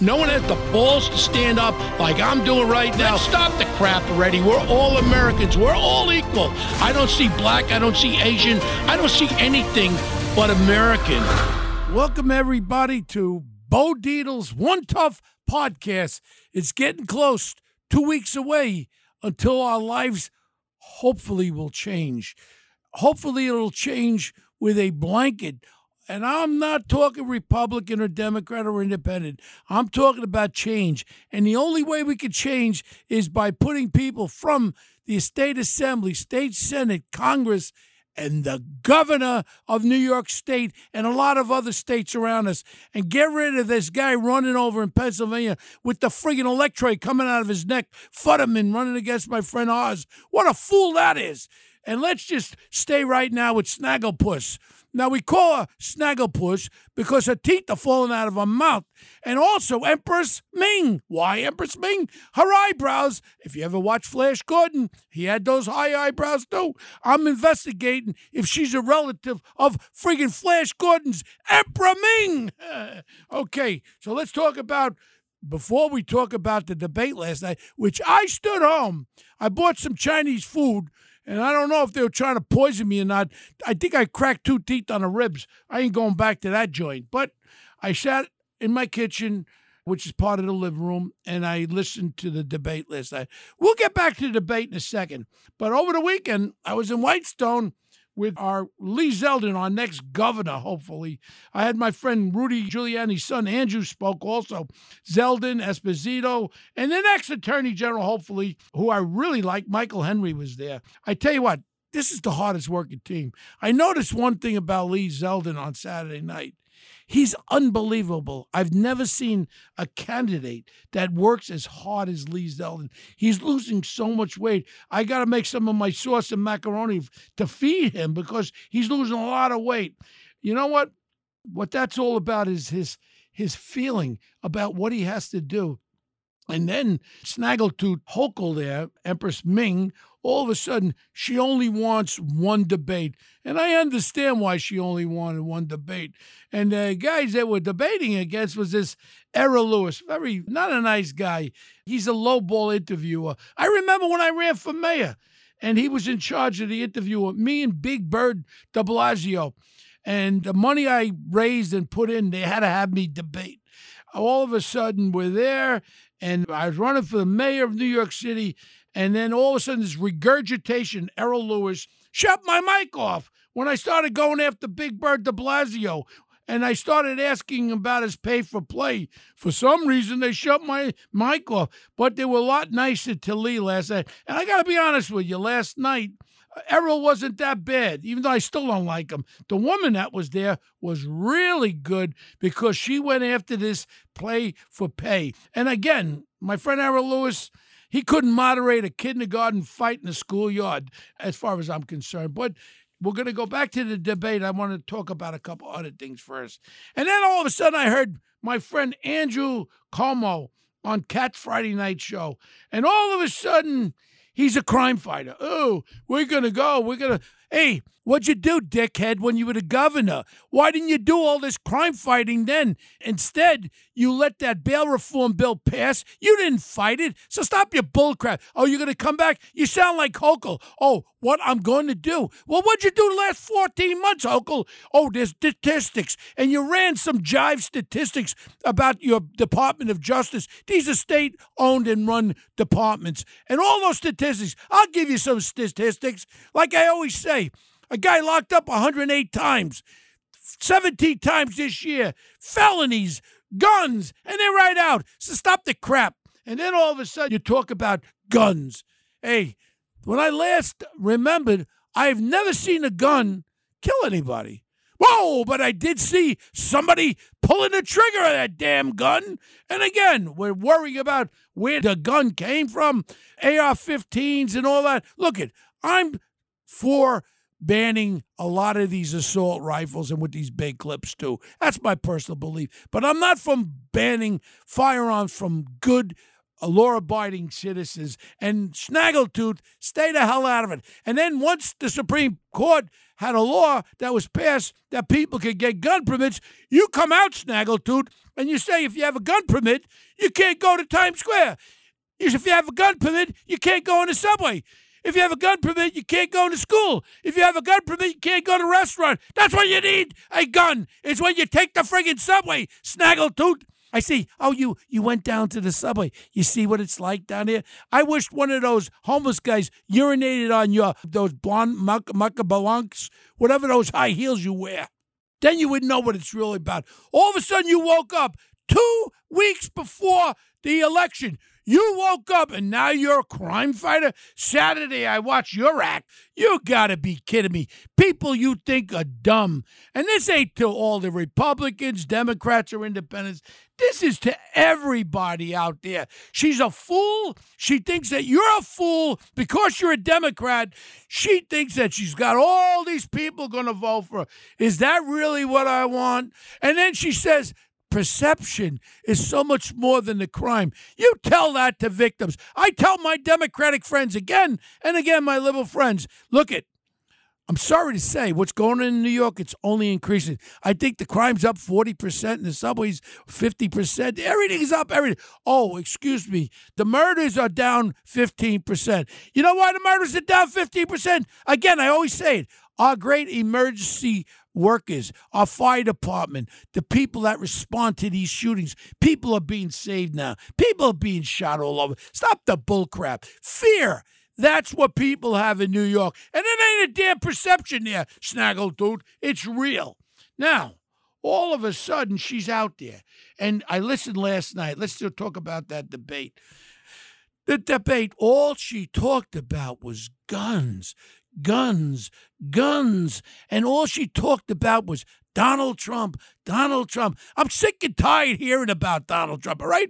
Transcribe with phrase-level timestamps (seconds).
[0.00, 3.16] No one has the balls to stand up like I'm doing right now.
[3.16, 4.40] Stop the crap already.
[4.40, 5.56] We're all Americans.
[5.56, 6.50] We're all equal.
[6.82, 7.70] I don't see black.
[7.70, 8.58] I don't see Asian.
[8.88, 9.92] I don't see anything
[10.34, 11.22] but American.
[11.94, 16.20] Welcome, everybody, to Bo Dietl's One Tough podcast.
[16.52, 17.54] It's getting close,
[17.88, 18.88] two weeks away
[19.22, 20.28] until our lives
[20.78, 22.34] hopefully will change.
[22.94, 25.64] Hopefully, it'll change with a blanket
[26.08, 29.40] and I'm not talking Republican or Democrat or Independent.
[29.68, 31.06] I'm talking about change.
[31.32, 34.74] And the only way we can change is by putting people from
[35.06, 37.72] the state assembly, state senate, Congress,
[38.16, 42.62] and the governor of New York State and a lot of other states around us
[42.92, 47.26] and get rid of this guy running over in Pennsylvania with the friggin' electrode coming
[47.26, 50.06] out of his neck, Fetterman running against my friend Oz.
[50.30, 51.48] What a fool that is.
[51.86, 54.58] And let's just stay right now with Snagglepuss.
[54.96, 58.84] Now, we call her Snagglepuss because her teeth are falling out of her mouth.
[59.24, 61.02] And also Empress Ming.
[61.08, 62.08] Why Empress Ming?
[62.34, 63.20] Her eyebrows.
[63.40, 66.74] If you ever watch Flash Gordon, he had those high eyebrows too.
[67.02, 72.52] I'm investigating if she's a relative of friggin' Flash Gordon's Emperor Ming.
[73.32, 74.96] okay, so let's talk about
[75.46, 79.06] before we talk about the debate last night, which I stood home.
[79.40, 80.88] I bought some Chinese food
[81.26, 83.30] and I don't know if they were trying to poison me or not.
[83.66, 85.46] I think I cracked two teeth on the ribs.
[85.70, 87.06] I ain't going back to that joint.
[87.10, 87.30] But
[87.82, 88.26] I sat
[88.60, 89.46] in my kitchen,
[89.84, 93.28] which is part of the living room, and I listened to the debate last night.
[93.58, 95.26] We'll get back to the debate in a second.
[95.58, 97.72] But over the weekend, I was in Whitestone
[98.16, 101.18] with our Lee Zeldin, our next governor, hopefully.
[101.52, 104.68] I had my friend Rudy Giuliani's son, Andrew, spoke also.
[105.08, 110.56] Zeldin, Esposito, and the next attorney general, hopefully, who I really like, Michael Henry, was
[110.56, 110.82] there.
[111.06, 111.60] I tell you what,
[111.92, 113.32] this is the hardest working team.
[113.62, 116.54] I noticed one thing about Lee Zeldin on Saturday night.
[117.06, 118.48] He's unbelievable.
[118.54, 122.88] I've never seen a candidate that works as hard as Lee Zeldin.
[123.16, 124.66] He's losing so much weight.
[124.90, 127.02] I got to make some of my sauce and macaroni
[127.36, 129.96] to feed him because he's losing a lot of weight.
[130.40, 130.92] You know what?
[131.52, 132.96] What that's all about is his
[133.32, 135.80] his feeling about what he has to do.
[136.48, 142.66] And then Snaggletooth Hochul there, Empress Ming, all of a sudden she only wants one
[142.66, 143.14] debate.
[143.44, 146.14] And I understand why she only wanted one debate.
[146.52, 148.96] And the guys that were debating against was this
[149.32, 151.52] Errol Louis, very not a nice guy.
[151.86, 153.36] He's a lowball interviewer.
[153.56, 155.16] I remember when I ran for mayor
[155.62, 159.54] and he was in charge of the interview with me and Big Bird de Blasio.
[160.04, 163.60] And the money I raised and put in, they had to have me debate.
[164.14, 165.82] All of a sudden, we're there,
[166.20, 168.56] and I was running for the mayor of New York City,
[168.94, 173.66] and then all of a sudden, this regurgitation, Errol Louis, shut my mic off when
[173.66, 176.04] I started going after Big Bird de Blasio.
[176.46, 179.08] And I started asking about his pay for play.
[179.34, 181.70] For some reason, they shut my mic off.
[181.96, 184.08] But they were a lot nicer to Lee last night.
[184.26, 186.10] And I got to be honest with you, last night,
[186.68, 189.24] Errol wasn't that bad, even though I still don't like him.
[189.48, 194.88] The woman that was there was really good because she went after this play for
[194.88, 195.32] pay.
[195.54, 197.50] And again, my friend Errol Louis,
[197.88, 202.34] he couldn't moderate a kindergarten fight in the schoolyard, as far as I'm concerned.
[202.34, 202.52] But
[203.00, 204.42] we're going to go back to the debate.
[204.42, 206.60] I want to talk about a couple other things first.
[206.96, 210.48] And then all of a sudden, I heard my friend Andrew Cuomo
[210.84, 212.38] on Cat's Friday Night Show.
[212.70, 213.94] And all of a sudden,
[214.34, 215.36] he's a crime fighter.
[215.40, 216.80] Oh, we're going to go.
[216.80, 217.24] We're going to.
[217.50, 220.24] Hey, what'd you do, dickhead, when you were the governor?
[220.50, 222.76] Why didn't you do all this crime fighting then?
[223.00, 226.04] Instead, you let that bail reform bill pass.
[226.20, 227.16] You didn't fight it.
[227.28, 228.40] So stop your bullcrap.
[228.54, 229.40] Oh, you're going to come back?
[229.52, 230.60] You sound like Hochul.
[230.80, 232.28] Oh, what I'm going to do.
[232.46, 234.66] Well, what'd you do the last 14 months, Hochul?
[234.92, 236.16] Oh, there's statistics.
[236.36, 238.34] And you ran some jive statistics
[238.64, 240.46] about your Department of Justice.
[240.66, 243.24] These are state owned and run departments.
[243.48, 246.26] And all those statistics, I'll give you some statistics.
[246.52, 247.50] Like I always say,
[247.90, 249.82] a guy locked up 108 times,
[250.60, 253.20] 17 times this year, felonies,
[253.56, 255.04] guns, and they're right out.
[255.18, 256.14] So stop the crap.
[256.46, 258.84] And then all of a sudden you talk about guns.
[259.22, 259.56] Hey,
[260.04, 263.44] when I last remembered, I've never seen a gun
[263.80, 264.64] kill anybody.
[264.98, 269.38] Whoa, but I did see somebody pulling the trigger of that damn gun.
[269.68, 273.04] And again, we're worrying about where the gun came from,
[273.42, 275.04] AR 15s and all that.
[275.18, 275.52] Look it,
[275.82, 276.20] I'm
[276.64, 277.24] for
[277.64, 281.38] banning a lot of these assault rifles and with these big clips too.
[281.60, 282.86] That's my personal belief.
[282.90, 286.14] But I'm not from banning firearms from good
[286.62, 288.16] uh, law abiding citizens.
[288.40, 290.84] And Snaggletooth, stay the hell out of it.
[291.06, 295.58] And then once the Supreme Court had a law that was passed that people could
[295.58, 296.40] get gun permits,
[296.70, 299.86] you come out, Snaggletooth, and you say if you have a gun permit,
[300.18, 301.56] you can't go to Times Square.
[302.18, 304.62] If you have a gun permit, you can't go on the subway.
[305.04, 307.04] If you have a gun permit, you can't go to school.
[307.22, 309.20] If you have a gun permit, you can't go to a restaurant.
[309.34, 310.88] That's why you need a gun.
[311.02, 313.62] It's when you take the friggin' subway, snaggletooth.
[313.92, 314.26] I see.
[314.40, 316.10] Oh, you you went down to the subway.
[316.32, 317.62] You see what it's like down here.
[317.92, 323.68] I wish one of those homeless guys urinated on your those blonde muck muckabalunks, whatever
[323.68, 324.88] those high heels you wear.
[325.40, 326.84] Then you would know what it's really about.
[327.12, 328.36] All of a sudden, you woke up
[328.66, 330.34] two weeks before
[330.64, 331.38] the election.
[331.66, 334.12] You woke up and now you're a crime fighter?
[334.36, 336.10] Saturday, I watched your act.
[336.36, 337.68] You gotta be kidding me.
[337.96, 339.64] People you think are dumb.
[339.94, 343.40] And this ain't to all the Republicans, Democrats, or independents.
[343.78, 346.06] This is to everybody out there.
[346.32, 347.36] She's a fool.
[347.56, 350.74] She thinks that you're a fool because you're a Democrat.
[351.08, 354.26] She thinks that she's got all these people going to vote for her.
[354.58, 356.32] Is that really what I want?
[356.62, 357.52] And then she says,
[357.94, 360.72] perception is so much more than the crime.
[360.96, 362.36] You tell that to victims.
[362.56, 366.66] I tell my Democratic friends again and again, my liberal friends, look it.
[367.48, 370.38] I'm sorry to say, what's going on in New York, it's only increasing.
[370.64, 374.18] I think the crime's up 40%, in the subways 50%.
[374.18, 375.22] Everything's up, everything.
[375.46, 376.48] Oh, excuse me.
[376.76, 379.08] The murders are down 15%.
[379.34, 381.26] You know why the murders are down 15%?
[381.46, 382.48] Again, I always say it.
[382.76, 388.74] Our great emergency workers, our fire department, the people that respond to these shootings.
[389.00, 390.36] People are being saved now.
[390.56, 391.94] People are being shot all over.
[392.12, 393.24] Stop the bullcrap.
[393.42, 394.02] Fear.
[394.36, 396.16] That's what people have in New York.
[396.32, 399.00] And it ain't a damn perception there, Snaggletooth.
[399.22, 399.96] It's real.
[400.38, 400.74] Now,
[401.22, 403.02] all of a sudden, she's out there.
[403.38, 404.78] And I listened last night.
[404.78, 406.38] Let's still talk about that debate.
[407.46, 410.94] The debate, all she talked about was guns,
[411.42, 412.10] guns,
[412.50, 413.22] guns.
[413.50, 415.04] And all she talked about was
[415.34, 417.18] Donald Trump, Donald Trump.
[417.36, 419.88] I'm sick and tired hearing about Donald Trump, all right?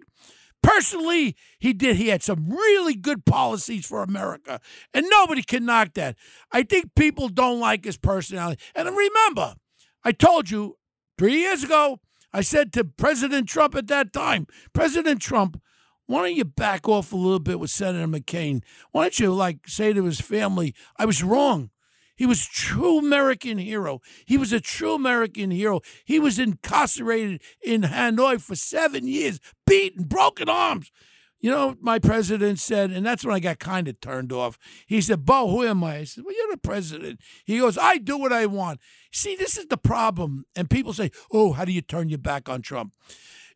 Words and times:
Personally, 0.62 1.36
he 1.58 1.74
did. 1.74 1.96
He 1.96 2.08
had 2.08 2.22
some 2.22 2.48
really 2.48 2.94
good 2.94 3.26
policies 3.26 3.84
for 3.84 4.02
America, 4.02 4.60
and 4.94 5.06
nobody 5.10 5.42
can 5.42 5.66
knock 5.66 5.92
that. 5.94 6.16
I 6.52 6.62
think 6.62 6.94
people 6.94 7.28
don't 7.28 7.60
like 7.60 7.84
his 7.84 7.98
personality. 7.98 8.62
And 8.74 8.88
remember, 8.88 9.56
I 10.02 10.12
told 10.12 10.50
you 10.50 10.78
three 11.18 11.36
years 11.40 11.64
ago, 11.64 12.00
I 12.32 12.40
said 12.40 12.72
to 12.72 12.84
President 12.84 13.46
Trump 13.46 13.74
at 13.74 13.88
that 13.88 14.14
time, 14.14 14.46
President 14.72 15.20
Trump, 15.20 15.60
why 16.06 16.22
don't 16.22 16.36
you 16.36 16.44
back 16.44 16.88
off 16.88 17.12
a 17.12 17.16
little 17.16 17.40
bit 17.40 17.58
with 17.58 17.70
Senator 17.70 18.06
McCain? 18.06 18.62
Why 18.92 19.04
don't 19.04 19.18
you 19.18 19.32
like 19.32 19.66
say 19.68 19.92
to 19.92 20.04
his 20.04 20.20
family, 20.20 20.74
I 20.96 21.06
was 21.06 21.22
wrong. 21.22 21.70
He 22.16 22.26
was 22.26 22.46
true 22.46 22.98
American 22.98 23.58
hero. 23.58 24.00
He 24.24 24.38
was 24.38 24.52
a 24.52 24.60
true 24.60 24.94
American 24.94 25.50
hero. 25.50 25.80
He 26.04 26.20
was 26.20 26.38
incarcerated 26.38 27.42
in 27.62 27.82
Hanoi 27.82 28.40
for 28.40 28.54
seven 28.54 29.08
years, 29.08 29.40
beaten, 29.66 30.04
broken 30.04 30.48
arms. 30.48 30.92
You 31.40 31.50
know, 31.50 31.76
my 31.80 31.98
president 31.98 32.58
said, 32.58 32.90
and 32.90 33.04
that's 33.04 33.24
when 33.24 33.34
I 33.34 33.40
got 33.40 33.58
kind 33.58 33.86
of 33.88 34.00
turned 34.00 34.32
off. 34.32 34.56
He 34.86 35.00
said, 35.02 35.26
Bo, 35.26 35.50
who 35.50 35.62
am 35.64 35.84
I? 35.84 35.96
I 35.96 36.04
said, 36.04 36.24
Well, 36.24 36.34
you're 36.34 36.52
the 36.52 36.56
president. 36.56 37.20
He 37.44 37.58
goes, 37.58 37.76
I 37.76 37.98
do 37.98 38.16
what 38.16 38.32
I 38.32 38.46
want. 38.46 38.80
See, 39.12 39.36
this 39.36 39.58
is 39.58 39.66
the 39.66 39.76
problem. 39.76 40.46
And 40.56 40.70
people 40.70 40.94
say, 40.94 41.10
Oh, 41.30 41.52
how 41.52 41.66
do 41.66 41.72
you 41.72 41.82
turn 41.82 42.08
your 42.08 42.18
back 42.18 42.48
on 42.48 42.62
Trump? 42.62 42.92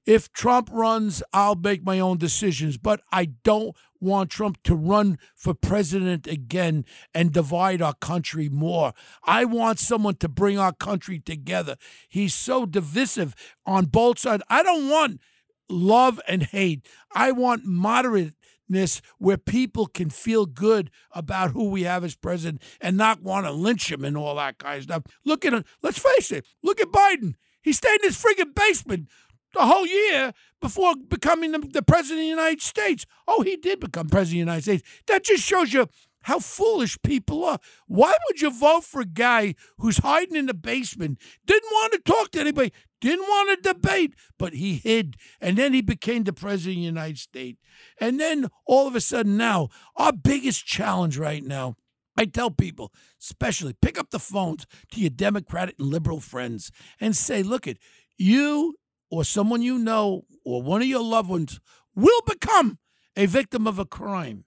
If 0.07 0.33
Trump 0.33 0.71
runs, 0.73 1.23
I'll 1.33 1.55
make 1.55 1.85
my 1.85 2.01
own 2.01 2.17
decisions, 2.17 2.79
but 2.79 3.03
I 3.13 3.27
don't 3.27 3.77
want 4.01 4.31
Trump 4.31 4.63
to 4.63 4.75
run 4.75 5.19
for 5.35 5.53
president 5.53 6.27
again 6.27 6.85
and 7.13 7.33
divide 7.33 7.83
our 7.83 7.95
country 7.95 8.49
more. 8.49 8.95
I 9.25 9.45
want 9.45 9.79
someone 9.79 10.17
to 10.17 10.29
bring 10.29 10.59
our 10.59 10.73
country 10.73 11.19
together. 11.19 11.77
He's 12.09 12.35
so 12.35 12.65
divisive 12.65 13.35
on 13.67 13.87
both 13.87 14.19
sides. 14.19 14.43
I 14.49 14.63
don't 14.63 14.89
want 14.89 15.21
love 15.69 16.21
and 16.27 16.43
hate. 16.45 16.87
I 17.15 17.33
want 17.33 17.67
moderateness 17.67 19.01
where 19.19 19.37
people 19.37 19.87
can 19.87 20.11
feel 20.11 20.47
good 20.47 20.91
about 21.13 21.51
who 21.51 21.69
we 21.69 21.83
have 21.83 22.05
as 22.05 22.15
president 22.15 22.63
and 22.81 22.97
not 22.97 23.23
want 23.23 23.47
to 23.47 23.53
lynch 23.53 23.91
him 23.91 24.05
and 24.05 24.17
all 24.17 24.37
that 24.37 24.59
kind 24.59 24.79
of 24.79 24.85
stuff. 24.85 25.03
Look 25.25 25.45
at 25.45 25.53
it. 25.53 25.67
Let's 25.83 25.99
face 25.99 26.33
it. 26.33 26.47
Look 26.63 26.81
at 26.81 26.89
Biden. 26.89 27.35
He 27.61 27.73
stayed 27.73 28.01
in 28.03 28.09
his 28.09 28.23
friggin' 28.23 28.55
basement 28.55 29.09
the 29.59 29.67
whole 29.67 29.87
year 29.87 30.33
before 30.61 30.95
becoming 30.97 31.53
the, 31.53 31.59
the, 31.59 31.83
president 31.83 32.21
of 32.21 32.25
the 32.25 32.29
United 32.29 32.63
States. 32.63 33.05
Oh, 33.27 33.43
he 33.43 33.57
did 33.57 33.81
become 33.81 34.09
president 34.09 34.43
of 34.43 34.47
the 34.47 34.53
United 34.53 34.63
States. 34.63 34.83
That 35.07 35.25
just 35.25 35.43
shows 35.43 35.73
you 35.73 35.89
how 36.23 36.39
foolish 36.39 37.01
people 37.03 37.45
are. 37.45 37.59
Why 37.87 38.15
would 38.27 38.41
you 38.41 38.51
vote 38.51 38.85
for 38.85 39.01
a 39.01 39.07
guy 39.07 39.55
who's 39.79 39.99
hiding 39.99 40.37
in 40.37 40.47
the 40.47 40.55
basement, 40.55 41.19
didn't 41.47 41.71
want 41.71 41.93
to 41.93 41.99
talk 42.01 42.31
to 42.33 42.41
anybody, 42.41 42.73
didn't 43.01 43.27
want 43.27 43.63
to 43.63 43.73
debate, 43.73 44.15
but 44.39 44.53
he 44.53 44.77
hid, 44.77 45.17
and 45.41 45.57
then 45.57 45.73
he 45.73 45.81
became 45.81 46.25
the 46.25 46.33
president 46.33 46.77
of 46.77 46.81
the 46.81 46.87
United 46.87 47.19
States. 47.19 47.59
And 48.01 48.19
then 48.21 48.49
all 48.67 48.87
of 48.87 48.95
a 48.95 49.01
sudden 49.01 49.37
now, 49.37 49.69
our 49.97 50.13
biggest 50.13 50.67
challenge 50.67 51.19
right 51.19 51.45
now 51.45 51.77
I 52.17 52.25
tell 52.25 52.51
people, 52.51 52.93
especially, 53.23 53.75
pick 53.81 53.97
up 53.97 54.11
the 54.11 54.19
phones 54.19 54.67
to 54.91 55.01
your 55.01 55.11
Democratic 55.11 55.77
and 55.79 55.87
liberal 55.87 56.19
friends 56.19 56.73
and 57.01 57.17
say, 57.17 57.45
look, 57.45 57.69
it, 57.69 57.79
you 58.17 58.75
or 59.11 59.25
someone 59.25 59.63
you 59.63 59.79
know 59.79 60.25
or 60.45 60.63
one 60.63 60.83
of 60.83 60.89
your 60.89 61.03
loved 61.03 61.29
ones 61.29 61.61
will 61.95 62.21
become 62.27 62.79
a 63.17 63.27
victim 63.27 63.67
of 63.67 63.79
a 63.79 63.85
crime. 63.85 64.45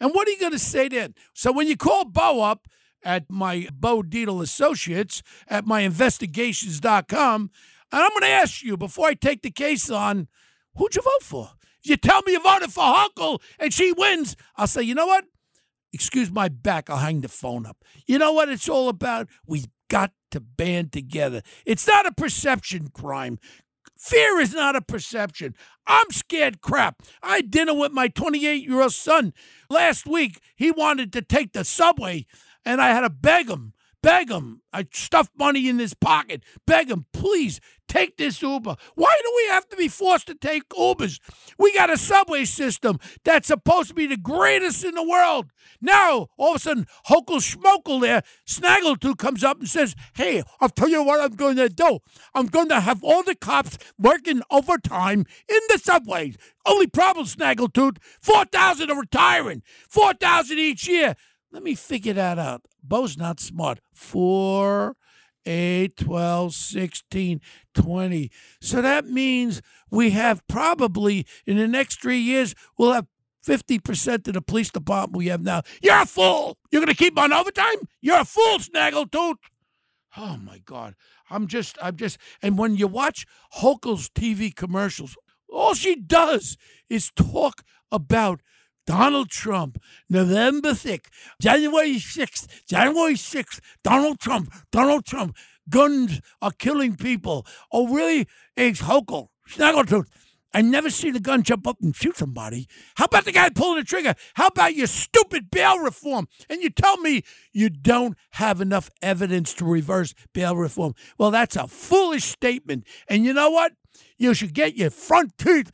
And 0.00 0.12
what 0.12 0.26
are 0.26 0.30
you 0.30 0.40
going 0.40 0.52
to 0.52 0.58
say 0.58 0.88
then? 0.88 1.14
So 1.32 1.52
when 1.52 1.68
you 1.68 1.76
call 1.76 2.04
Bo 2.04 2.42
up 2.42 2.68
at 3.04 3.30
my 3.30 3.68
Bo 3.72 4.02
Dietl 4.02 4.42
Associates 4.42 5.22
at 5.48 5.66
myinvestigations.com, 5.66 7.50
and 7.92 8.02
I'm 8.02 8.10
going 8.10 8.22
to 8.22 8.28
ask 8.28 8.62
you 8.62 8.76
before 8.76 9.08
I 9.08 9.14
take 9.14 9.42
the 9.42 9.50
case 9.50 9.90
on, 9.90 10.28
who'd 10.74 10.96
you 10.96 11.02
vote 11.02 11.22
for? 11.22 11.50
You 11.82 11.96
tell 11.96 12.22
me 12.22 12.32
you 12.32 12.42
voted 12.42 12.72
for 12.72 12.82
Hunkle 12.82 13.40
and 13.58 13.72
she 13.72 13.92
wins, 13.92 14.36
I'll 14.56 14.66
say, 14.66 14.82
you 14.82 14.94
know 14.94 15.06
what? 15.06 15.24
Excuse 15.92 16.30
my 16.30 16.48
back, 16.48 16.90
I'll 16.90 16.96
hang 16.96 17.20
the 17.20 17.28
phone 17.28 17.66
up. 17.66 17.84
You 18.06 18.18
know 18.18 18.32
what 18.32 18.48
it's 18.48 18.68
all 18.68 18.88
about? 18.88 19.28
We've 19.46 19.68
got 19.88 20.12
to 20.32 20.40
band 20.40 20.92
together. 20.92 21.42
It's 21.64 21.86
not 21.86 22.06
a 22.06 22.12
perception 22.12 22.88
crime. 22.88 23.38
Fear 23.96 24.40
is 24.40 24.52
not 24.52 24.76
a 24.76 24.80
perception. 24.80 25.54
I'm 25.86 26.10
scared 26.10 26.60
crap. 26.60 27.02
I 27.22 27.36
had 27.36 27.50
dinner 27.50 27.74
with 27.74 27.92
my 27.92 28.08
28 28.08 28.62
year 28.62 28.82
old 28.82 28.92
son 28.92 29.32
last 29.70 30.06
week. 30.06 30.40
He 30.56 30.70
wanted 30.70 31.12
to 31.12 31.22
take 31.22 31.52
the 31.52 31.64
subway, 31.64 32.26
and 32.64 32.80
I 32.80 32.88
had 32.88 33.00
to 33.00 33.10
beg 33.10 33.48
him, 33.48 33.72
beg 34.02 34.30
him. 34.30 34.62
I 34.72 34.86
stuffed 34.92 35.32
money 35.38 35.68
in 35.68 35.78
his 35.78 35.94
pocket, 35.94 36.42
beg 36.66 36.90
him, 36.90 37.06
please 37.12 37.60
take 37.88 38.16
this 38.16 38.42
Uber. 38.42 38.76
Why 38.94 39.20
do 39.22 39.32
we 39.36 39.52
have 39.52 39.68
to 39.68 39.76
be 39.76 39.88
forced 39.88 40.26
to 40.28 40.34
take 40.34 40.68
Ubers? 40.70 41.20
We 41.58 41.72
got 41.74 41.90
a 41.90 41.96
subway 41.96 42.44
system 42.44 42.98
that's 43.24 43.48
supposed 43.48 43.88
to 43.88 43.94
be 43.94 44.06
the 44.06 44.16
greatest 44.16 44.84
in 44.84 44.94
the 44.94 45.02
world. 45.06 45.50
Now, 45.80 46.28
all 46.36 46.50
of 46.50 46.56
a 46.56 46.58
sudden, 46.58 46.86
Hokel 47.08 47.40
Schmokel 47.40 48.00
there, 48.00 48.22
Snaggletooth 48.46 49.18
comes 49.18 49.44
up 49.44 49.58
and 49.60 49.68
says, 49.68 49.94
Hey, 50.14 50.42
I'll 50.60 50.68
tell 50.68 50.88
you 50.88 51.02
what 51.02 51.20
I'm 51.20 51.36
going 51.36 51.56
to 51.56 51.68
do. 51.68 52.00
I'm 52.34 52.46
going 52.46 52.68
to 52.68 52.80
have 52.80 53.02
all 53.04 53.22
the 53.22 53.34
cops 53.34 53.78
working 53.98 54.42
overtime 54.50 55.26
in 55.48 55.60
the 55.68 55.78
subways. 55.78 56.36
Only 56.66 56.86
problem, 56.86 57.26
Snaggletooth, 57.26 57.98
4,000 58.20 58.90
are 58.90 59.00
retiring, 59.00 59.62
4,000 59.88 60.58
each 60.58 60.88
year. 60.88 61.14
Let 61.52 61.62
me 61.62 61.74
figure 61.76 62.14
that 62.14 62.38
out. 62.38 62.62
Bo's 62.82 63.16
not 63.16 63.38
smart. 63.38 63.78
Four, 63.92 64.96
eight, 65.46 65.96
12, 65.96 66.54
16, 66.54 67.40
20. 67.74 68.30
So 68.60 68.82
that 68.82 69.06
means 69.06 69.62
we 69.90 70.10
have 70.10 70.46
probably 70.46 71.26
in 71.46 71.56
the 71.56 71.68
next 71.68 72.00
three 72.00 72.18
years, 72.18 72.54
we'll 72.78 72.92
have 72.92 73.06
50% 73.46 74.26
of 74.26 74.34
the 74.34 74.42
police 74.42 74.70
department 74.70 75.18
we 75.18 75.26
have 75.26 75.42
now. 75.42 75.62
You're 75.82 76.02
a 76.02 76.06
fool. 76.06 76.56
You're 76.70 76.80
going 76.80 76.94
to 76.94 76.96
keep 76.96 77.18
on 77.18 77.32
overtime? 77.32 77.76
You're 78.00 78.20
a 78.20 78.24
fool, 78.24 78.58
Snaggletooth. 78.58 79.36
Oh 80.16 80.36
my 80.36 80.60
God. 80.64 80.94
I'm 81.30 81.46
just, 81.46 81.76
I'm 81.82 81.96
just, 81.96 82.18
and 82.42 82.56
when 82.56 82.76
you 82.76 82.86
watch 82.86 83.26
Hochul's 83.58 84.08
TV 84.08 84.54
commercials, 84.54 85.16
all 85.48 85.74
she 85.74 85.96
does 85.96 86.56
is 86.88 87.10
talk 87.16 87.62
about 87.90 88.40
Donald 88.86 89.30
Trump, 89.30 89.78
November 90.10 90.70
6th, 90.70 91.08
January 91.40 91.96
6th, 91.96 92.66
January 92.66 93.14
6th, 93.14 93.60
Donald 93.82 94.20
Trump, 94.20 94.52
Donald 94.70 95.04
Trump, 95.06 95.36
guns 95.68 96.20
are 96.42 96.52
killing 96.52 96.96
people. 96.96 97.46
Oh, 97.72 97.88
really? 97.88 98.28
It's 98.56 98.82
Hochul, 98.82 99.28
Snaggletooth. 99.48 100.08
I 100.56 100.62
never 100.62 100.88
see 100.88 101.10
the 101.10 101.18
gun 101.18 101.42
jump 101.42 101.66
up 101.66 101.78
and 101.82 101.94
shoot 101.96 102.16
somebody. 102.16 102.68
How 102.94 103.06
about 103.06 103.24
the 103.24 103.32
guy 103.32 103.50
pulling 103.50 103.78
the 103.78 103.84
trigger? 103.84 104.14
How 104.34 104.46
about 104.46 104.76
your 104.76 104.86
stupid 104.86 105.50
bail 105.50 105.80
reform? 105.80 106.28
And 106.48 106.62
you 106.62 106.70
tell 106.70 106.96
me 106.98 107.24
you 107.52 107.68
don't 107.68 108.16
have 108.32 108.60
enough 108.60 108.88
evidence 109.02 109.52
to 109.54 109.64
reverse 109.64 110.14
bail 110.32 110.56
reform. 110.56 110.94
Well, 111.18 111.32
that's 111.32 111.56
a 111.56 111.66
foolish 111.66 112.24
statement. 112.24 112.86
And 113.08 113.24
you 113.24 113.32
know 113.32 113.50
what? 113.50 113.72
You 114.16 114.32
should 114.32 114.54
get 114.54 114.76
your 114.76 114.90
front 114.90 115.36
teeth 115.38 115.72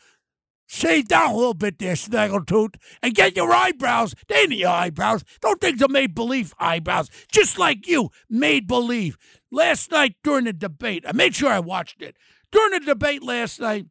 shave 0.71 1.09
down 1.09 1.33
a 1.33 1.37
little 1.37 1.55
bit 1.55 1.79
there, 1.79 1.95
Snaggletooth, 1.95 2.77
and 3.03 3.15
get 3.15 3.35
your 3.35 3.53
eyebrows. 3.53 4.15
They 4.29 4.37
ain't 4.37 4.53
your 4.53 4.71
eyebrows. 4.71 5.25
Don't 5.41 5.61
think 5.61 5.79
they're 5.79 5.89
made 5.89 6.15
believe 6.15 6.55
eyebrows. 6.59 7.11
Just 7.31 7.59
like 7.59 7.89
you, 7.89 8.11
made 8.29 8.69
believe. 8.69 9.19
Last 9.51 9.91
night 9.91 10.15
during 10.23 10.45
the 10.45 10.53
debate, 10.53 11.05
I 11.07 11.13
made 11.13 11.35
sure 11.35 11.51
I 11.51 11.59
watched 11.59 12.03
it. 12.03 12.17
During 12.53 12.79
the 12.79 12.87
debate 12.87 13.23
last 13.23 13.61
night, 13.61 13.87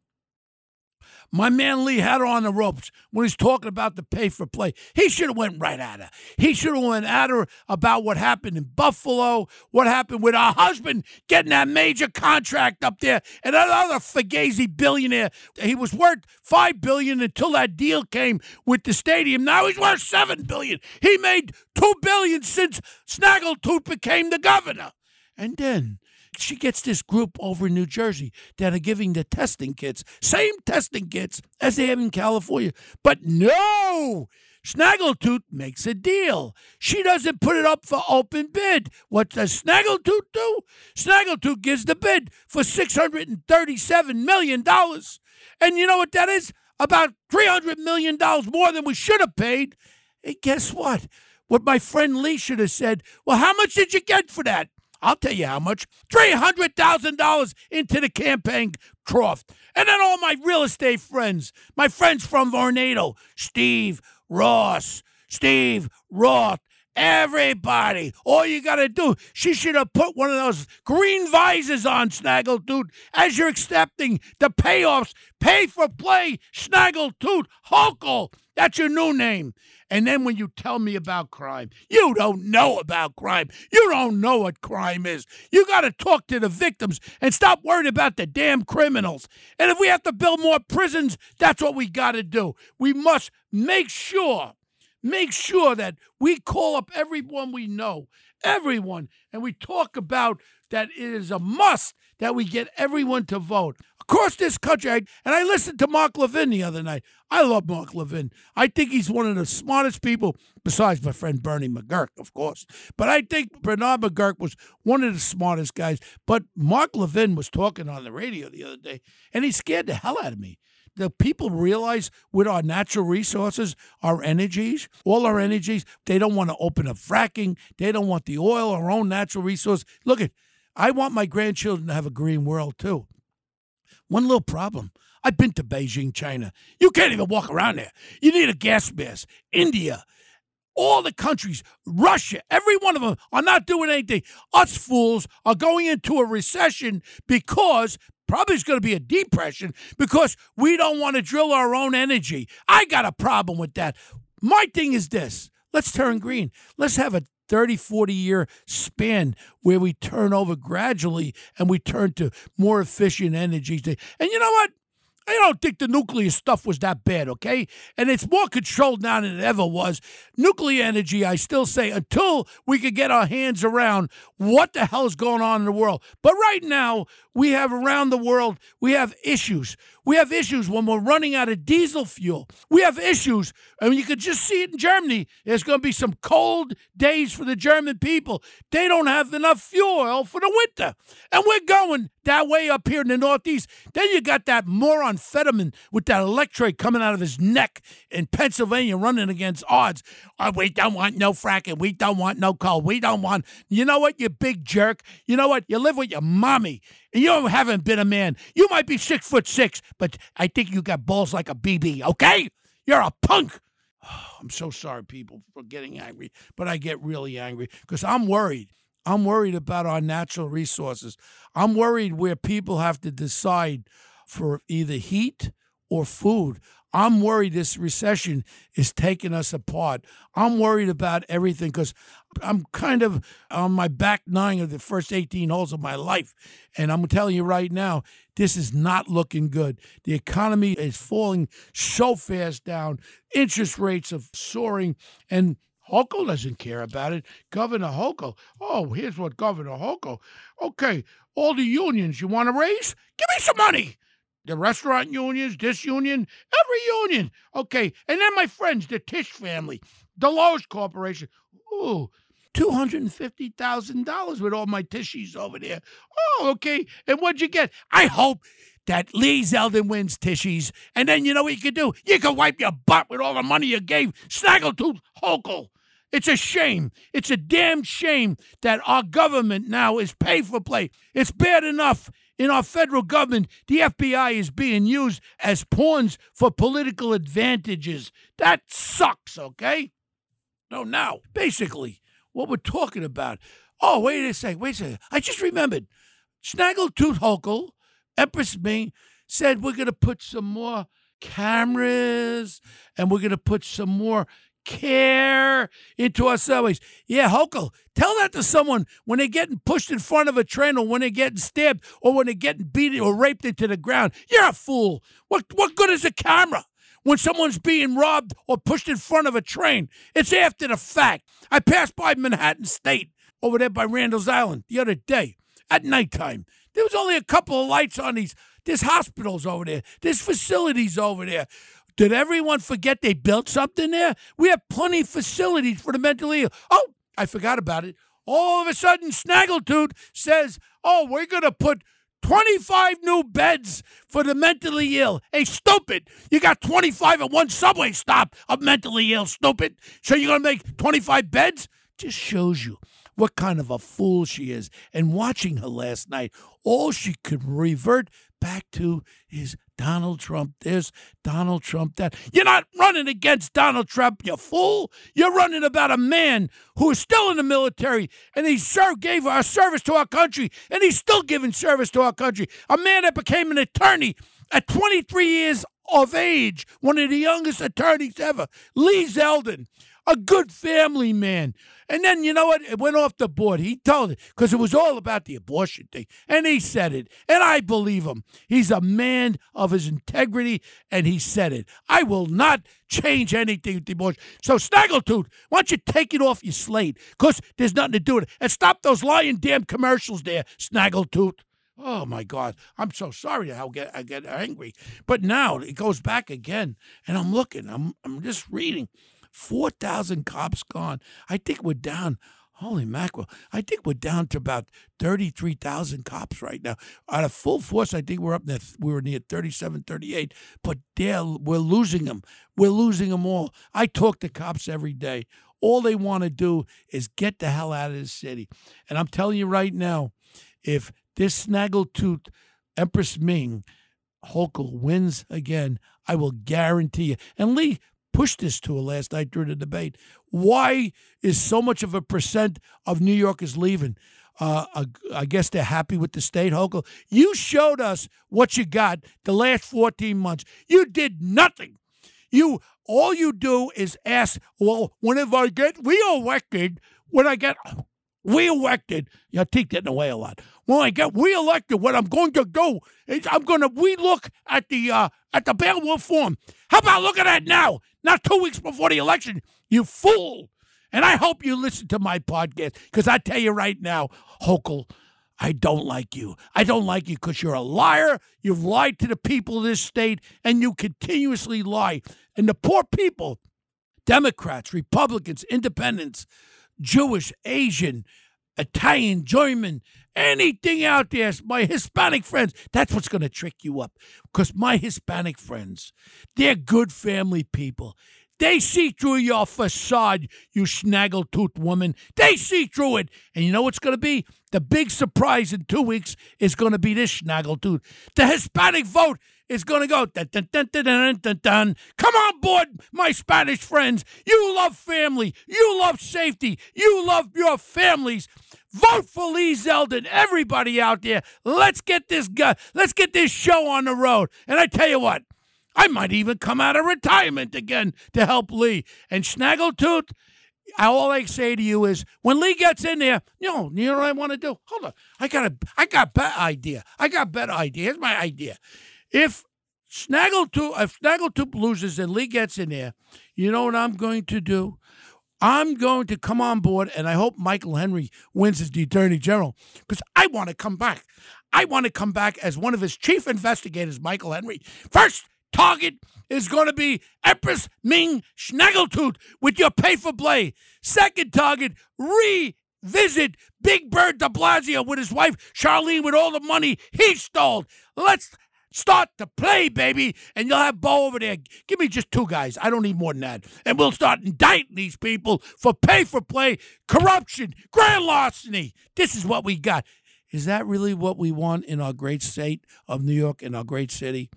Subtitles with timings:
[1.32, 4.46] my man Lee had her on the ropes when he's talking about the pay for
[4.46, 4.74] play.
[4.94, 6.10] He should have went right at her.
[6.36, 10.52] He should have went at her about what happened in Buffalo, what happened with her
[10.52, 15.30] husband getting that major contract up there, and another Fugazi billionaire.
[15.60, 19.44] He was worth five billion until that deal came with the stadium.
[19.44, 20.80] Now he's worth seven billion.
[21.00, 24.92] He made two billion since Snaggletooth became the governor.
[25.36, 25.98] And then
[26.38, 30.54] she gets this group over in New Jersey that are giving the testing kits, same
[30.64, 32.72] testing kits as they have in California.
[33.02, 34.28] But no,
[34.64, 36.54] Snaggletooth makes a deal.
[36.78, 38.90] She doesn't put it up for open bid.
[39.08, 40.60] What does Snaggletooth do?
[40.94, 44.64] Snaggletooth gives the bid for $637 million.
[45.60, 46.52] And you know what that is?
[46.78, 48.18] About $300 million
[48.52, 49.76] more than we should have paid.
[50.22, 51.06] And guess what?
[51.48, 54.68] What my friend Lee should have said, well, how much did you get for that?
[55.02, 58.72] I'll tell you how much $300,000 into the campaign
[59.06, 59.44] trough.
[59.74, 66.60] And then all my real estate friends, my friends from Vornado, Steve Ross, Steve Roth,
[67.00, 68.12] everybody.
[68.24, 72.10] All you got to do, she should have put one of those green visors on,
[72.10, 75.14] Snaggletooth, as you're accepting the payoffs.
[75.40, 78.32] Pay for play, Snaggletooth, Hochul.
[78.54, 79.54] That's your new name.
[79.90, 83.48] And then when you tell me about crime, you don't know about crime.
[83.72, 85.26] You don't know what crime is.
[85.50, 89.26] You got to talk to the victims and stop worrying about the damn criminals.
[89.58, 92.54] And if we have to build more prisons, that's what we got to do.
[92.78, 94.52] We must make sure,
[95.02, 98.08] make sure that we call up everyone we know,
[98.44, 100.40] everyone, and we talk about
[100.70, 104.90] that it is a must that we get everyone to vote across this country.
[104.90, 107.04] and I listened to Mark Levin the other night.
[107.30, 108.30] I love Mark Levin.
[108.56, 112.66] I think he's one of the smartest people, besides my friend Bernie McGurk, of course.
[112.96, 115.98] But I think Bernard McGurk was one of the smartest guys.
[116.26, 119.00] But Mark Levin was talking on the radio the other day,
[119.32, 120.58] and he scared the hell out of me.
[120.96, 126.50] The people realize with our natural resources, our energies, all our energies, they don't want
[126.50, 127.56] to open up fracking.
[127.78, 129.84] They don't want the oil, our own natural resource.
[130.04, 130.32] Look at,
[130.76, 133.06] I want my grandchildren to have a green world too.
[134.08, 134.90] One little problem.
[135.22, 136.52] I've been to Beijing, China.
[136.80, 137.92] You can't even walk around there.
[138.20, 139.28] You need a gas mask.
[139.52, 140.04] India,
[140.74, 144.22] all the countries, Russia, every one of them are not doing anything.
[144.52, 147.98] Us fools are going into a recession because
[148.30, 151.94] probably it's going to be a depression because we don't want to drill our own
[151.96, 152.48] energy.
[152.68, 153.96] I got a problem with that.
[154.40, 156.52] My thing is this let's turn green.
[156.78, 162.12] Let's have a 30, 40 year span where we turn over gradually and we turn
[162.14, 163.82] to more efficient energies.
[163.86, 164.70] And you know what?
[165.30, 167.68] I don't think the nuclear stuff was that bad, okay?
[167.96, 170.00] And it's more controlled now than it ever was.
[170.36, 175.06] Nuclear energy, I still say, until we could get our hands around what the hell
[175.06, 176.02] is going on in the world.
[176.22, 179.76] But right now, we have around the world, we have issues.
[180.04, 182.48] We have issues when we're running out of diesel fuel.
[182.68, 185.26] We have issues, and you could just see it in Germany.
[185.44, 188.42] There's going to be some cold days for the German people.
[188.70, 190.94] They don't have enough fuel for the winter.
[191.32, 193.68] And we're going that way up here in the Northeast.
[193.94, 198.26] Then you got that moron Fetterman with that electrode coming out of his neck in
[198.26, 200.02] Pennsylvania running against Oz.
[200.38, 201.78] Oh, we don't want no fracking.
[201.78, 202.80] We don't want no coal.
[202.82, 205.02] We don't want, you know what, you big jerk?
[205.26, 205.64] You know what?
[205.68, 208.36] You live with your mommy You haven't been a man.
[208.54, 212.02] You might be six foot six, but I think you got balls like a BB,
[212.02, 212.48] okay?
[212.86, 213.58] You're a punk.
[214.40, 218.70] I'm so sorry, people, for getting angry, but I get really angry because I'm worried.
[219.06, 221.16] I'm worried about our natural resources.
[221.54, 223.84] I'm worried where people have to decide
[224.26, 225.50] for either heat
[225.88, 226.60] or food.
[226.92, 228.44] I'm worried this recession
[228.76, 230.04] is taking us apart.
[230.34, 231.94] I'm worried about everything because
[232.42, 236.34] I'm kind of on my back nine of the first 18 holes of my life.
[236.76, 238.02] And I'm telling you right now,
[238.36, 239.80] this is not looking good.
[240.04, 243.00] The economy is falling so fast down,
[243.34, 244.96] interest rates are soaring,
[245.28, 245.56] and
[245.90, 247.24] Hochul doesn't care about it.
[247.50, 250.18] Governor Hochul, oh, here's what Governor Hochul,
[250.62, 253.96] okay, all the unions you want to raise, give me some money
[254.44, 256.26] the restaurant unions, this union,
[256.60, 257.30] every union.
[257.54, 257.92] Okay.
[258.08, 259.80] And then my friends, the Tisch family,
[260.16, 261.28] the Loews Corporation.
[261.72, 262.10] Ooh,
[262.54, 265.80] $250,000 with all my tissues over there.
[266.18, 266.86] Oh, okay.
[267.06, 267.72] And what'd you get?
[267.90, 268.42] I hope
[268.86, 270.72] that Lee Zeldin wins Tishies.
[270.94, 271.92] And then you know what you can do?
[272.06, 275.68] You can wipe your butt with all the money you gave Snaggletooth Hochul.
[276.12, 276.90] It's a shame.
[277.12, 280.90] It's a damn shame that our government now is pay for play.
[281.14, 286.50] It's bad enough in our federal government, the FBI is being used as pawns for
[286.50, 288.10] political advantages.
[288.38, 289.92] That sucks, okay?
[290.70, 291.99] No, now, basically,
[292.32, 293.38] what we're talking about.
[293.80, 294.98] Oh, wait a second, wait a second.
[295.10, 295.86] I just remembered.
[296.44, 297.70] Snaggletooth Hochul,
[298.16, 298.92] Empress Ming,
[299.26, 300.86] said we're going to put some more
[301.20, 302.60] cameras
[302.96, 304.26] and we're going to put some more
[304.64, 306.80] care into our subways.
[307.06, 310.76] Yeah, Hochul, tell that to someone when they're getting pushed in front of a train
[310.76, 314.12] or when they're getting stabbed or when they're getting beaten or raped into the ground.
[314.30, 315.02] You're a fool.
[315.28, 316.64] What, what good is a camera?
[317.02, 321.24] When someone's being robbed or pushed in front of a train, it's after the fact.
[321.50, 323.10] I passed by Manhattan State
[323.42, 325.36] over there by Randall's Island the other day
[325.70, 326.44] at nighttime.
[326.74, 328.34] There was only a couple of lights on these.
[328.64, 329.82] There's hospitals over there.
[330.02, 331.46] There's facilities over there.
[331.96, 334.14] Did everyone forget they built something there?
[334.36, 336.50] We have plenty of facilities for the mentally ill.
[336.70, 337.96] Oh, I forgot about it.
[338.26, 341.82] All of a sudden, Snaggletooth says, Oh, we're to put
[342.22, 345.20] 25 new beds for the mentally ill.
[345.32, 346.08] Hey, stupid.
[346.30, 349.76] You got 25 at one subway stop of mentally ill, stupid.
[350.02, 351.68] So you're going to make 25 beds?
[351.98, 352.78] Just shows you
[353.16, 354.70] what kind of a fool she is.
[354.92, 356.32] And watching her last night,
[356.64, 358.08] all she could revert
[358.40, 360.92] back to is Donald Trump this,
[361.22, 362.14] Donald Trump that.
[362.32, 364.90] You're not running against Donald Trump, you fool.
[365.14, 369.26] You're running about a man who is still in the military and he served, gave
[369.26, 372.48] our service to our country and he's still giving service to our country.
[372.68, 374.16] A man that became an attorney
[374.52, 379.66] at 23 years of age, one of the youngest attorneys ever, Lee Zeldin,
[380.06, 381.54] a good family man
[381.90, 382.62] and then you know what?
[382.62, 383.58] It went off the board.
[383.58, 386.06] He told it because it was all about the abortion thing.
[386.28, 387.08] And he said it.
[387.28, 388.22] And I believe him.
[388.46, 391.66] He's a man of his integrity and he said it.
[391.88, 394.22] I will not change anything with the abortion.
[394.40, 396.96] So, Snaggletooth, why don't you take it off your slate?
[397.10, 398.30] Because there's nothing to do with it.
[398.40, 401.40] And stop those lying damn commercials there, Snaggletooth.
[401.82, 402.56] Oh my God!
[402.76, 404.74] I'm so sorry how get I get angry,
[405.06, 407.70] but now it goes back again, and I'm looking.
[407.70, 408.88] I'm I'm just reading.
[409.30, 411.00] 4,000 cops gone.
[411.28, 412.18] I think we're down.
[412.60, 413.26] Holy mackerel.
[413.54, 414.66] I think we're down to about
[414.98, 416.76] 33,000 cops right now.
[417.10, 418.58] Out of full force, I think we're up there.
[418.78, 422.22] We were near 37, 38, but they're, we're losing them.
[422.58, 423.54] We're losing them all.
[423.72, 425.24] I talk to cops every day.
[425.62, 428.46] All they want to do is get the hell out of the city.
[428.90, 430.12] And I'm telling you right now,
[430.62, 432.28] if this snaggletooth
[432.76, 433.64] Empress Ming
[434.26, 437.16] Hochul wins again, I will guarantee you.
[437.38, 437.78] And Lee,
[438.12, 439.96] pushed this to her last night during the debate.
[440.30, 440.92] Why
[441.22, 443.96] is so much of a percent of New Yorkers leaving?
[444.38, 444.64] Uh,
[445.12, 446.86] I guess they're happy with the state, Hochul.
[447.10, 450.44] You showed us what you got the last 14 months.
[450.66, 451.76] You did nothing.
[452.30, 457.56] You all you do is ask, well, whenever I get reelected, when I get
[458.24, 460.40] reelected, your teeth getting away a lot.
[460.66, 464.68] When I get reelected, what I'm going to do is I'm going to relook at
[464.68, 466.36] the uh, at the bail reform.
[466.70, 467.80] How about looking at it now?
[468.02, 470.50] not two weeks before the election, you fool.
[470.92, 474.08] And I hope you listen to my podcast because I tell you right now,
[474.42, 474.90] Hochul,
[475.38, 476.34] I don't like you.
[476.54, 478.18] I don't like you because you're a liar.
[478.42, 482.02] You've lied to the people of this state and you continuously lie.
[482.36, 483.38] And the poor people,
[484.04, 486.26] Democrats, Republicans, Independents,
[486.80, 488.04] Jewish, Asian,
[488.60, 489.82] Italian, German,
[490.14, 493.92] anything out there, my Hispanic friends, that's what's going to trick you up.
[494.32, 495.92] Because my Hispanic friends,
[496.36, 497.96] they're good family people.
[498.38, 501.94] They see through your facade, you snaggletooth woman.
[502.16, 503.10] They see through it.
[503.34, 504.24] And you know what's going to be?
[504.50, 507.82] The big surprise in two weeks is going to be this snaggletooth.
[508.16, 509.18] The Hispanic vote
[509.50, 511.76] is going to go dun, dun, dun, dun, dun, dun, dun.
[511.98, 514.06] Come on board, my Spanish friends.
[514.26, 515.34] You love family.
[515.46, 516.58] You love safety.
[516.74, 518.26] You love your families.
[518.72, 520.06] Vote for Lee Zeldin.
[520.06, 524.30] Everybody out there, let's get this guy, let's get this show on the road.
[524.46, 525.22] And I tell you what,
[525.74, 528.84] I might even come out of retirement again to help Lee.
[529.10, 530.10] And Snaggletooth,
[530.78, 533.98] all I say to you is when Lee gets in there, you know, you know
[533.98, 534.56] what I want to do?
[534.64, 534.92] Hold on.
[535.18, 536.84] I got a I got a better idea.
[536.98, 537.84] I got a better idea.
[537.84, 538.56] Here's my idea.
[539.10, 539.44] If
[539.90, 542.94] Snaggletooth if Snaggletooth loses and Lee gets in there,
[543.34, 544.78] you know what I'm going to do?
[545.40, 549.18] I'm going to come on board, and I hope Michael Henry wins as the Attorney
[549.18, 549.56] General
[549.88, 551.04] because I want to come back.
[551.52, 554.60] I want to come back as one of his chief investigators, Michael Henry.
[554.90, 555.94] First target
[556.28, 560.54] is going to be Empress Ming Snaggletooth with your pay for play.
[560.82, 566.78] Second target, revisit Big Bird de Blasio with his wife Charlene with all the money
[566.92, 567.64] he stole.
[567.96, 568.30] Let's
[568.72, 571.36] Start to play, baby, and you'll have Bo over there.
[571.66, 572.56] Give me just two guys.
[572.60, 573.44] I don't need more than that.
[573.66, 578.72] And we'll start indicting these people for pay for play, corruption, grand larceny.
[578.94, 579.84] This is what we got.
[580.30, 583.64] Is that really what we want in our great state of New York, in our
[583.64, 584.30] great city?